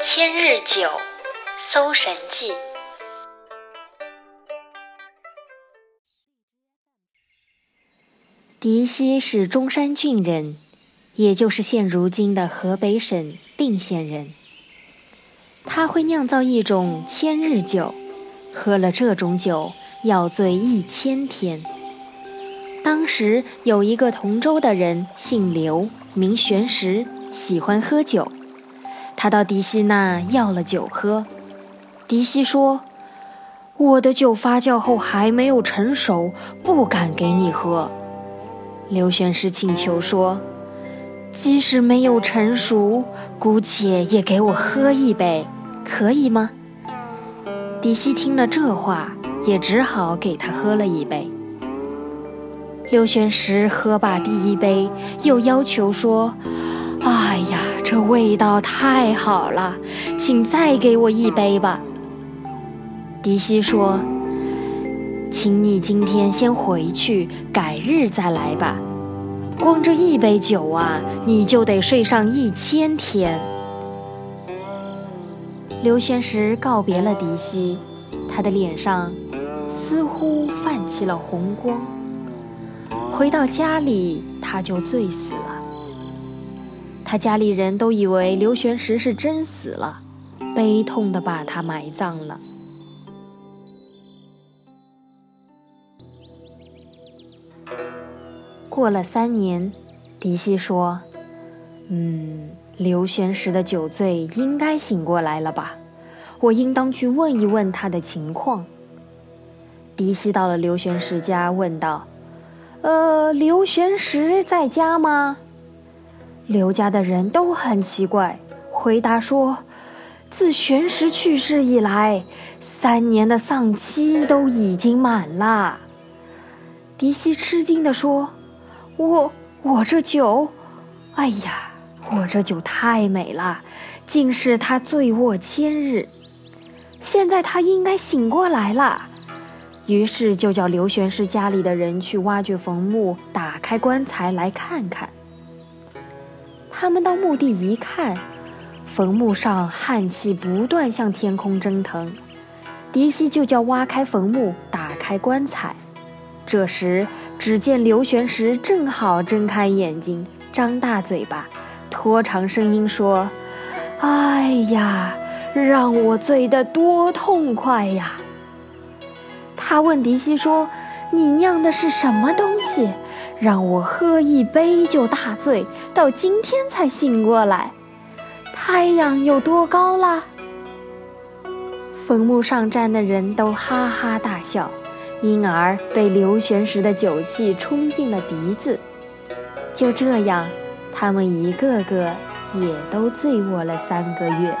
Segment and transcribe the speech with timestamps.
[0.00, 0.82] 千日酒，
[1.58, 2.50] 《搜神记》。
[8.60, 10.56] 狄希是中山郡人，
[11.16, 14.32] 也就是现如今的河北省定县人。
[15.64, 17.92] 他会酿造一种千日酒，
[18.54, 19.72] 喝了这种酒
[20.04, 21.64] 要醉一千天。
[22.84, 28.30] 当时有一个同州的人，姓刘，名玄石，喜欢喝酒。
[29.20, 31.26] 他到狄希那要了酒喝，
[32.06, 32.82] 狄希说
[33.76, 37.90] ：“我的酒发酵后还没有成熟，不敢给你喝。”
[38.88, 40.40] 刘玄石请求说
[41.32, 43.02] ：“即使没有成熟，
[43.40, 45.44] 姑且也给我喝一杯，
[45.84, 46.50] 可以吗？”
[47.82, 49.10] 狄希听了这话，
[49.44, 51.28] 也只好给他喝了一杯。
[52.88, 54.88] 刘玄石喝罢第一杯，
[55.24, 56.32] 又要求说
[57.00, 59.74] ：“哎呀，这味道太好了，
[60.18, 61.80] 请再给我一杯吧。”
[63.22, 63.98] 狄西说。
[65.30, 68.78] 请你今天先回去，改日再来吧。
[69.60, 73.38] 光这一杯酒啊，你就得睡上一千天。
[75.82, 77.76] 刘玄石告别了狄西，
[78.28, 79.12] 他的脸上
[79.68, 81.78] 似乎泛起了红光。
[83.12, 85.47] 回到家里，他就醉死了。
[87.10, 89.98] 他家里人都以为刘玄石是真死了，
[90.54, 92.38] 悲痛的把他埋葬了。
[98.68, 99.72] 过了三年，
[100.20, 101.00] 狄希说
[101.88, 105.76] ：“嗯，刘玄石的酒醉应该醒过来了吧？
[106.40, 108.66] 我应当去问一问他的情况。”
[109.96, 112.06] 狄希到了刘玄石家，问道
[112.82, 115.38] ：“呃，刘玄石在家吗？”
[116.48, 118.40] 刘家的人都很奇怪，
[118.72, 119.58] 回答说
[120.30, 122.24] ：“自玄石去世以来，
[122.58, 125.78] 三年的丧期都已经满了。”
[126.96, 128.30] 狄希吃惊地说。
[128.96, 129.30] 我
[129.62, 130.48] 我这酒，
[131.14, 131.70] 哎呀，
[132.10, 133.60] 我这酒太美了，
[134.06, 136.08] 竟是他醉卧千日。
[136.98, 139.02] 现在他应该醒过来了，
[139.86, 145.08] 于是就叫刘玄石家里的人去挖掘坟墓，打开棺材来看看。
[146.80, 148.16] 他们到墓地一看，
[148.86, 152.08] 坟墓上汗气不断向天空蒸腾。
[152.92, 155.74] 狄希就叫挖开坟墓，打开棺材。
[156.46, 157.04] 这时。
[157.40, 161.46] 只见刘玄石正好睁开眼睛，张大嘴巴，
[161.88, 163.28] 拖长声音说
[164.02, 165.14] ：“哎呀，
[165.54, 168.14] 让我醉得多痛快呀！”
[169.56, 170.68] 他问狄西说
[171.12, 172.88] ：“你酿的是什么东西，
[173.40, 177.72] 让我喝一杯就大醉，到今天才醒过来？
[178.52, 180.24] 太阳有多高啦？”
[182.06, 184.70] 坟墓上站的人都哈哈大笑。
[185.20, 188.78] 因而被刘玄石的酒气冲进了鼻子，
[189.74, 190.46] 就这样，
[190.94, 192.08] 他们一个个
[192.54, 194.54] 也都醉卧了三个月。